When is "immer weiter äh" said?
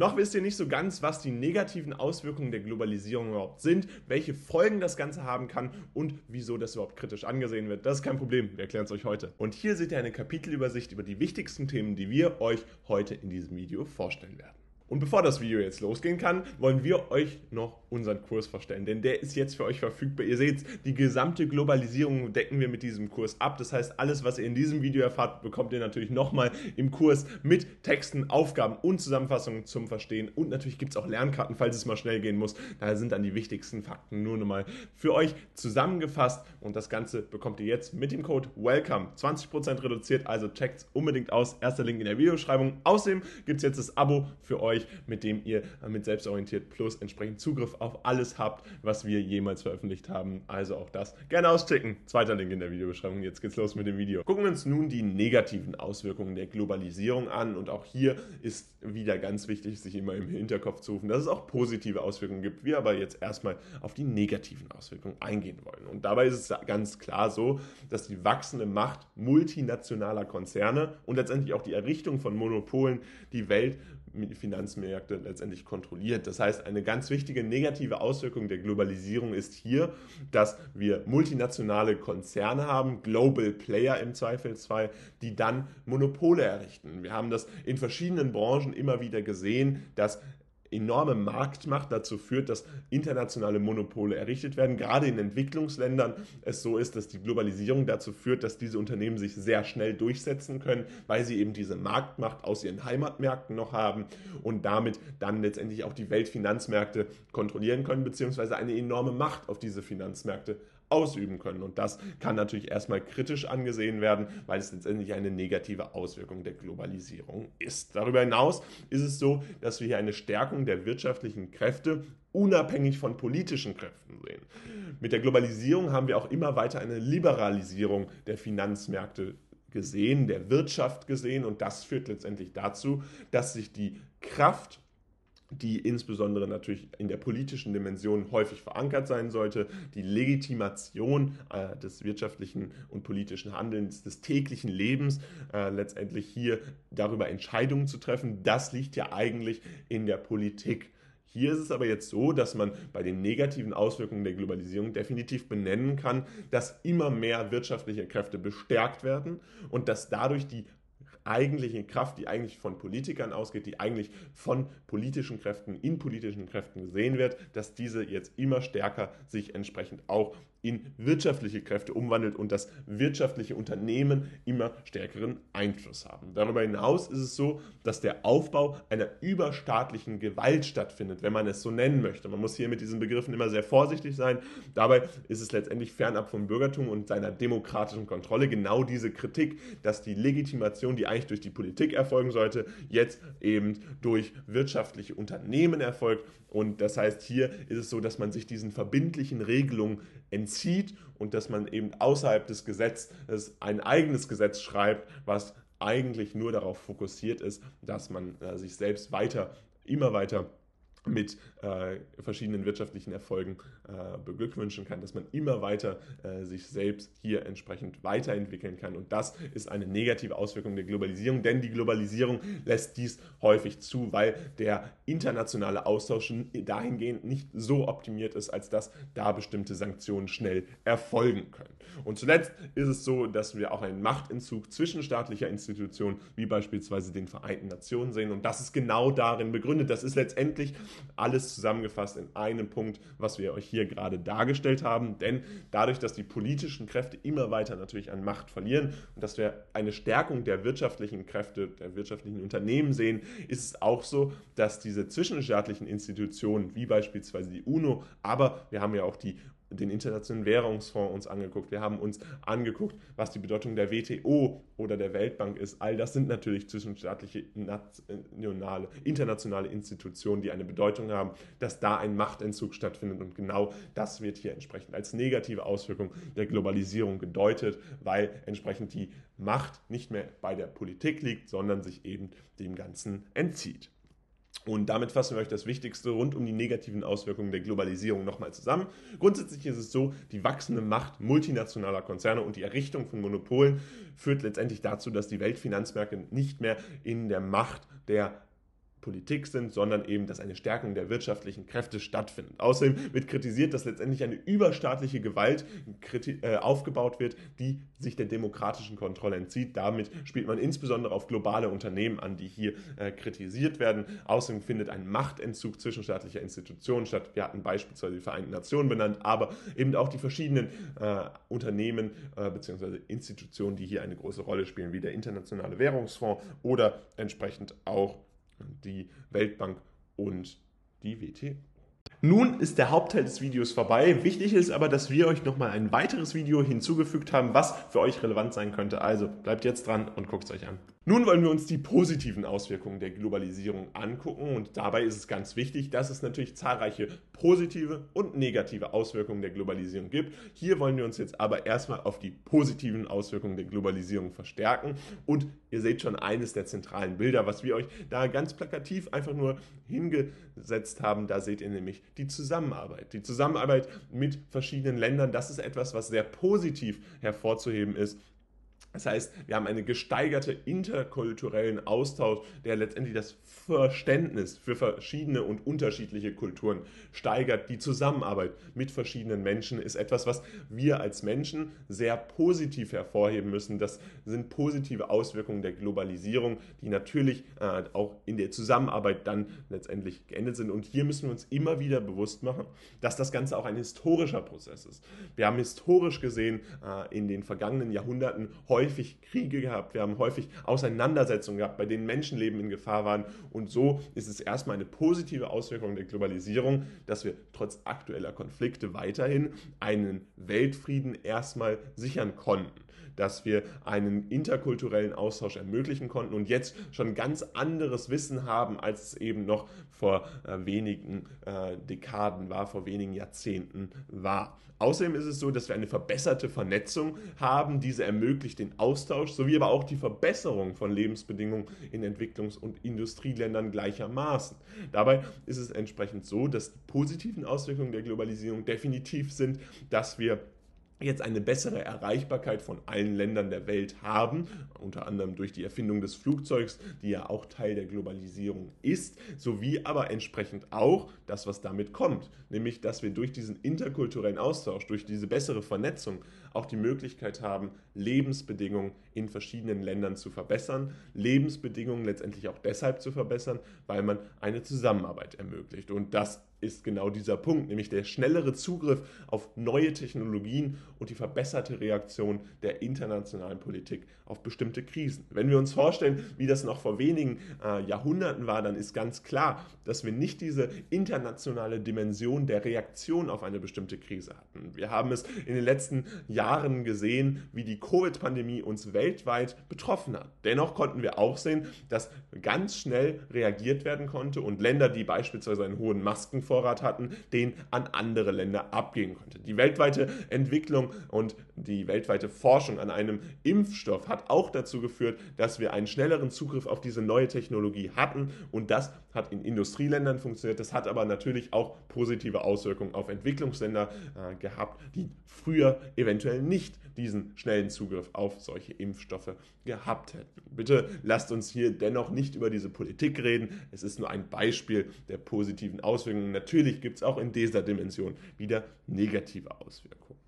215.32-216.44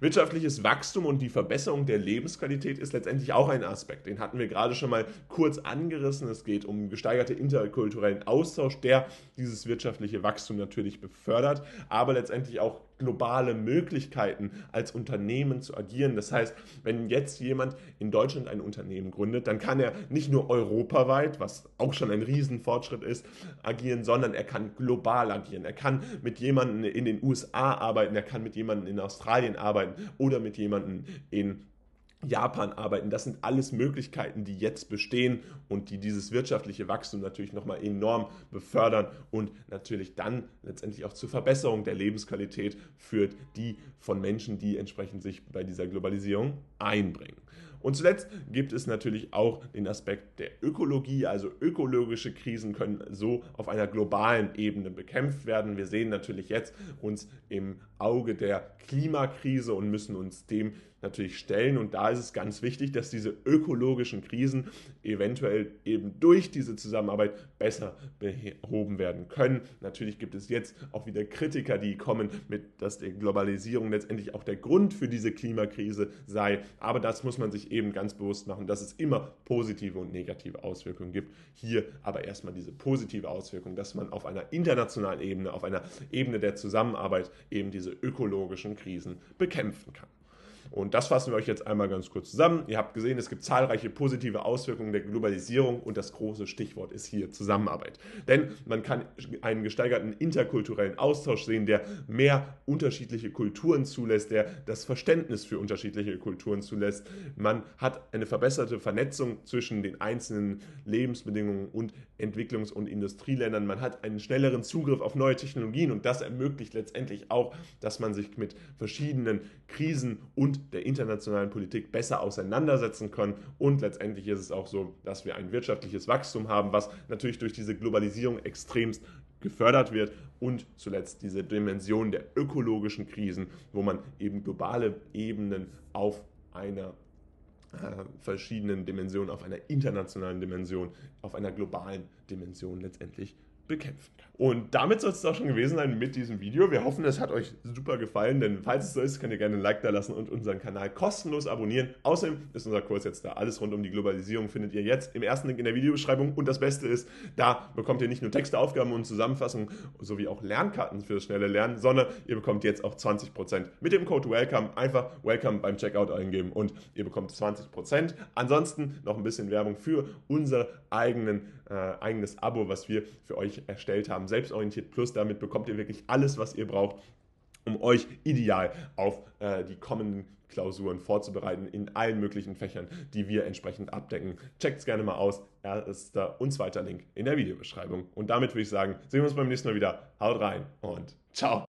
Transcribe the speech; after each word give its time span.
Wirtschaftliches 0.00 0.64
Wachstum 0.64 1.06
und 1.06 1.20
die 1.20 1.28
Verbesserung 1.28 1.86
der 1.86 1.98
Lebensqualität 1.98 2.78
ist 2.78 2.92
letztendlich 2.92 3.32
auch 3.32 3.48
ein 3.48 3.62
Aspekt. 3.62 4.06
Den 4.06 4.18
hatten 4.18 4.38
wir 4.38 4.48
gerade 4.48 4.74
schon 4.74 4.90
mal 4.90 5.06
kurz 5.28 5.58
angerissen. 5.58 6.28
Es 6.28 6.44
geht 6.44 6.64
um 6.64 6.88
gesteigerte 6.88 7.34
interkulturellen 7.34 8.26
Austausch, 8.26 8.80
der 8.80 9.06
dieses 9.36 9.66
wirtschaftliche 9.66 10.22
Wachstum 10.24 10.56
natürlich 10.56 11.00
befördert, 11.00 11.62
aber 11.88 12.14
letztendlich 12.14 12.58
auch 12.58 12.80
globale 13.02 13.54
Möglichkeiten 13.54 14.52
als 14.70 14.92
Unternehmen 14.92 15.60
zu 15.60 15.76
agieren. 15.76 16.14
Das 16.14 16.30
heißt, 16.30 16.54
wenn 16.84 17.08
jetzt 17.08 17.40
jemand 17.40 17.76
in 17.98 18.10
Deutschland 18.10 18.48
ein 18.48 18.60
Unternehmen 18.60 19.10
gründet, 19.10 19.46
dann 19.48 19.58
kann 19.58 19.80
er 19.80 19.92
nicht 20.08 20.30
nur 20.30 20.48
europaweit, 20.48 21.40
was 21.40 21.68
auch 21.78 21.92
schon 21.92 22.10
ein 22.10 22.22
Riesenfortschritt 22.22 23.02
ist, 23.02 23.26
agieren, 23.62 24.04
sondern 24.04 24.34
er 24.34 24.44
kann 24.44 24.74
global 24.76 25.30
agieren. 25.32 25.64
Er 25.64 25.72
kann 25.72 26.02
mit 26.22 26.38
jemandem 26.38 26.84
in 26.84 27.04
den 27.04 27.22
USA 27.22 27.74
arbeiten, 27.74 28.14
er 28.14 28.22
kann 28.22 28.42
mit 28.42 28.54
jemandem 28.54 28.86
in 28.86 29.00
Australien 29.00 29.56
arbeiten 29.56 30.10
oder 30.18 30.38
mit 30.38 30.56
jemandem 30.56 31.04
in 31.30 31.66
Japan 32.26 32.72
arbeiten. 32.72 33.10
Das 33.10 33.24
sind 33.24 33.38
alles 33.42 33.72
Möglichkeiten, 33.72 34.44
die 34.44 34.56
jetzt 34.56 34.88
bestehen 34.88 35.40
und 35.68 35.90
die 35.90 35.98
dieses 35.98 36.32
wirtschaftliche 36.32 36.88
Wachstum 36.88 37.20
natürlich 37.20 37.52
nochmal 37.52 37.84
enorm 37.84 38.26
befördern 38.50 39.08
und 39.30 39.50
natürlich 39.68 40.14
dann 40.14 40.44
letztendlich 40.62 41.04
auch 41.04 41.12
zur 41.12 41.28
Verbesserung 41.28 41.84
der 41.84 41.94
Lebensqualität 41.94 42.76
führt, 42.96 43.34
die 43.56 43.76
von 43.98 44.20
Menschen, 44.20 44.58
die 44.58 44.78
entsprechend 44.78 45.22
sich 45.22 45.44
bei 45.46 45.64
dieser 45.64 45.86
Globalisierung 45.86 46.58
einbringen. 46.78 47.36
Und 47.82 47.96
zuletzt 47.96 48.28
gibt 48.50 48.72
es 48.72 48.86
natürlich 48.86 49.32
auch 49.32 49.64
den 49.66 49.88
Aspekt 49.88 50.38
der 50.38 50.50
Ökologie, 50.62 51.26
also 51.26 51.50
ökologische 51.60 52.32
Krisen 52.32 52.72
können 52.72 53.02
so 53.10 53.42
auf 53.54 53.68
einer 53.68 53.88
globalen 53.88 54.54
Ebene 54.54 54.90
bekämpft 54.90 55.46
werden. 55.46 55.76
Wir 55.76 55.86
sehen 55.86 56.08
natürlich 56.08 56.48
jetzt 56.48 56.74
uns 57.00 57.28
im 57.48 57.80
Auge 57.98 58.36
der 58.36 58.76
Klimakrise 58.86 59.74
und 59.74 59.90
müssen 59.90 60.14
uns 60.14 60.46
dem 60.46 60.74
natürlich 61.02 61.38
stellen. 61.38 61.76
Und 61.76 61.94
da 61.94 62.08
ist 62.08 62.18
es 62.18 62.32
ganz 62.32 62.62
wichtig, 62.62 62.92
dass 62.92 63.10
diese 63.10 63.34
ökologischen 63.44 64.22
Krisen 64.22 64.68
eventuell 65.02 65.72
eben 65.84 66.18
durch 66.20 66.50
diese 66.50 66.76
Zusammenarbeit 66.76 67.32
besser 67.58 67.96
behoben 68.18 68.98
werden 68.98 69.28
können. 69.28 69.62
Natürlich 69.80 70.18
gibt 70.18 70.34
es 70.34 70.48
jetzt 70.48 70.74
auch 70.92 71.06
wieder 71.06 71.24
Kritiker, 71.24 71.78
die 71.78 71.96
kommen 71.96 72.30
mit, 72.48 72.80
dass 72.80 72.98
die 72.98 73.10
Globalisierung 73.10 73.90
letztendlich 73.90 74.34
auch 74.34 74.44
der 74.44 74.56
Grund 74.56 74.94
für 74.94 75.08
diese 75.08 75.32
Klimakrise 75.32 76.10
sei. 76.26 76.60
Aber 76.78 77.00
das 77.00 77.24
muss 77.24 77.38
man 77.38 77.50
sich 77.50 77.72
eben 77.72 77.92
ganz 77.92 78.14
bewusst 78.14 78.46
machen, 78.46 78.66
dass 78.66 78.80
es 78.80 78.92
immer 78.94 79.34
positive 79.44 79.98
und 79.98 80.12
negative 80.12 80.62
Auswirkungen 80.64 81.12
gibt. 81.12 81.34
Hier 81.54 81.84
aber 82.02 82.24
erstmal 82.24 82.54
diese 82.54 82.72
positive 82.72 83.28
Auswirkung, 83.28 83.76
dass 83.76 83.94
man 83.94 84.12
auf 84.12 84.26
einer 84.26 84.52
internationalen 84.52 85.20
Ebene, 85.20 85.52
auf 85.52 85.64
einer 85.64 85.82
Ebene 86.10 86.38
der 86.38 86.54
Zusammenarbeit 86.56 87.30
eben 87.50 87.70
diese 87.70 87.90
ökologischen 87.90 88.76
Krisen 88.76 89.18
bekämpfen 89.38 89.92
kann. 89.92 90.08
Und 90.72 90.94
das 90.94 91.08
fassen 91.08 91.32
wir 91.32 91.36
euch 91.36 91.46
jetzt 91.46 91.66
einmal 91.66 91.88
ganz 91.88 92.08
kurz 92.08 92.30
zusammen. 92.30 92.64
Ihr 92.66 92.78
habt 92.78 92.94
gesehen, 92.94 93.18
es 93.18 93.28
gibt 93.28 93.44
zahlreiche 93.44 93.90
positive 93.90 94.44
Auswirkungen 94.44 94.92
der 94.92 95.02
Globalisierung 95.02 95.80
und 95.80 95.98
das 95.98 96.12
große 96.12 96.46
Stichwort 96.46 96.92
ist 96.92 97.04
hier 97.04 97.30
Zusammenarbeit. 97.30 97.98
Denn 98.26 98.52
man 98.66 98.82
kann 98.82 99.04
einen 99.42 99.62
gesteigerten 99.62 100.14
interkulturellen 100.14 100.98
Austausch 100.98 101.44
sehen, 101.44 101.66
der 101.66 101.82
mehr 102.08 102.58
unterschiedliche 102.64 103.30
Kulturen 103.30 103.84
zulässt, 103.84 104.30
der 104.30 104.46
das 104.64 104.84
Verständnis 104.84 105.44
für 105.44 105.58
unterschiedliche 105.58 106.16
Kulturen 106.16 106.62
zulässt. 106.62 107.06
Man 107.36 107.64
hat 107.76 108.12
eine 108.14 108.24
verbesserte 108.24 108.80
Vernetzung 108.80 109.44
zwischen 109.44 109.82
den 109.82 110.00
einzelnen 110.00 110.60
Lebensbedingungen 110.86 111.68
und 111.68 111.92
Entwicklungs- 112.18 112.72
und 112.72 112.88
Industrieländern. 112.88 113.66
Man 113.66 113.80
hat 113.80 114.04
einen 114.04 114.20
schnelleren 114.20 114.62
Zugriff 114.62 115.00
auf 115.00 115.14
neue 115.16 115.36
Technologien 115.36 115.90
und 115.90 116.06
das 116.06 116.22
ermöglicht 116.22 116.72
letztendlich 116.72 117.30
auch, 117.30 117.54
dass 117.80 118.00
man 118.00 118.14
sich 118.14 118.38
mit 118.38 118.54
verschiedenen 118.78 119.40
Krisen 119.66 120.18
und 120.34 120.60
der 120.72 120.86
internationalen 120.86 121.50
Politik 121.50 121.92
besser 121.92 122.20
auseinandersetzen 122.20 123.10
können. 123.10 123.34
Und 123.58 123.80
letztendlich 123.80 124.28
ist 124.28 124.40
es 124.40 124.52
auch 124.52 124.66
so, 124.66 124.94
dass 125.04 125.24
wir 125.24 125.36
ein 125.36 125.52
wirtschaftliches 125.52 126.08
Wachstum 126.08 126.48
haben, 126.48 126.72
was 126.72 126.90
natürlich 127.08 127.38
durch 127.38 127.52
diese 127.52 127.76
Globalisierung 127.76 128.38
extremst 128.40 129.02
gefördert 129.40 129.92
wird 129.92 130.12
und 130.40 130.66
zuletzt 130.76 131.22
diese 131.22 131.44
Dimension 131.44 132.12
der 132.12 132.24
ökologischen 132.36 133.06
Krisen, 133.06 133.48
wo 133.72 133.82
man 133.82 133.98
eben 134.18 134.42
globale 134.44 134.96
Ebenen 135.12 135.66
auf 135.92 136.22
einer 136.52 136.94
äh, 137.72 138.04
verschiedenen 138.20 138.84
Dimensionen, 138.84 139.30
auf 139.30 139.42
einer 139.42 139.58
internationalen 139.68 140.40
Dimension, 140.40 140.90
auf 141.22 141.34
einer 141.34 141.50
globalen 141.50 142.04
Dimension 142.30 142.80
letztendlich 142.80 143.34
bekämpfen. 143.66 144.12
Und 144.42 144.74
damit 144.74 145.00
soll 145.00 145.10
es 145.10 145.24
auch 145.24 145.36
schon 145.36 145.46
gewesen 145.46 145.76
sein 145.76 145.98
mit 146.00 146.16
diesem 146.16 146.40
Video. 146.40 146.70
Wir 146.70 146.82
hoffen, 146.82 147.04
es 147.04 147.20
hat 147.20 147.30
euch 147.30 147.52
super 147.62 147.98
gefallen, 147.98 148.40
denn 148.40 148.62
falls 148.62 148.86
es 148.86 148.94
so 148.94 149.00
ist, 149.00 149.20
könnt 149.20 149.32
ihr 149.32 149.38
gerne 149.38 149.56
ein 149.56 149.60
Like 149.60 149.82
da 149.82 149.90
lassen 149.90 150.14
und 150.14 150.30
unseren 150.30 150.58
Kanal 150.58 150.90
kostenlos 150.90 151.46
abonnieren. 151.46 151.90
Außerdem 152.02 152.38
ist 152.52 152.66
unser 152.66 152.80
Kurs 152.80 153.04
jetzt 153.04 153.24
da. 153.24 153.34
Alles 153.34 153.60
rund 153.60 153.74
um 153.74 153.82
die 153.82 153.90
Globalisierung 153.90 154.48
findet 154.48 154.72
ihr 154.72 154.82
jetzt 154.82 155.14
im 155.14 155.22
ersten 155.22 155.48
Link 155.48 155.58
in 155.58 155.66
der 155.66 155.74
Videobeschreibung. 155.74 156.32
Und 156.34 156.48
das 156.48 156.58
Beste 156.58 156.88
ist, 156.88 157.08
da 157.36 157.70
bekommt 157.76 158.02
ihr 158.02 158.08
nicht 158.08 158.22
nur 158.22 158.30
Texte, 158.30 158.58
Aufgaben 158.58 158.92
und 158.92 159.04
Zusammenfassungen 159.04 159.68
sowie 160.00 160.26
auch 160.26 160.42
Lernkarten 160.42 161.02
für 161.02 161.14
das 161.14 161.22
schnelle 161.24 161.46
Lernen, 161.46 161.78
sondern 161.78 162.06
ihr 162.26 162.34
bekommt 162.34 162.64
jetzt 162.64 162.82
auch 162.82 162.96
20% 162.96 163.66
mit 163.80 163.92
dem 163.92 164.06
Code 164.06 164.30
WELCOME. 164.30 164.76
Einfach 164.76 165.10
WELCOME 165.22 165.58
beim 165.58 165.76
Checkout 165.76 166.10
eingeben 166.10 166.50
und 166.50 166.72
ihr 166.94 167.04
bekommt 167.04 167.30
20%. 167.30 168.14
Ansonsten 168.34 168.98
noch 169.04 169.16
ein 169.16 169.22
bisschen 169.22 169.50
Werbung 169.50 169.76
für 169.76 170.06
unser 170.26 170.68
eigenen, 170.90 171.42
äh, 171.70 171.74
eigenes 172.00 172.38
Abo, 172.38 172.68
was 172.68 172.88
wir 172.88 173.04
für 173.24 173.38
euch 173.52 173.62
erstellt 173.66 174.08
haben 174.08 174.28
Selbstorientiert 174.28 174.90
Plus. 174.90 175.12
Damit 175.12 175.38
bekommt 175.38 175.68
ihr 175.68 175.76
wirklich 175.76 176.04
alles, 176.06 176.38
was 176.38 176.54
ihr 176.54 176.66
braucht, 176.66 176.96
um 177.64 177.80
euch 177.82 178.06
ideal 178.24 178.72
auf 178.96 179.22
äh, 179.40 179.64
die 179.64 179.76
kommenden 179.76 180.24
Klausuren 180.48 181.00
vorzubereiten 181.00 181.66
in 181.66 181.96
allen 181.96 182.20
möglichen 182.20 182.54
Fächern, 182.54 182.86
die 183.14 183.26
wir 183.28 183.46
entsprechend 183.46 183.92
abdecken. 183.92 184.38
Checkt 184.60 184.80
es 184.80 184.84
gerne 184.84 185.02
mal 185.02 185.14
aus. 185.14 185.42
Erster 185.62 186.40
und 186.40 186.50
zweiter 186.50 186.82
Link 186.82 187.04
in 187.14 187.24
der 187.24 187.36
Videobeschreibung. 187.36 188.08
Und 188.14 188.30
damit 188.30 188.50
würde 188.50 188.62
ich 188.62 188.68
sagen, 188.68 188.96
sehen 189.08 189.20
wir 189.20 189.24
uns 189.24 189.34
beim 189.34 189.48
nächsten 189.48 189.68
Mal 189.68 189.74
wieder. 189.74 190.12
Haut 190.20 190.40
rein 190.40 190.66
und 190.80 191.16
ciao. 191.32 191.71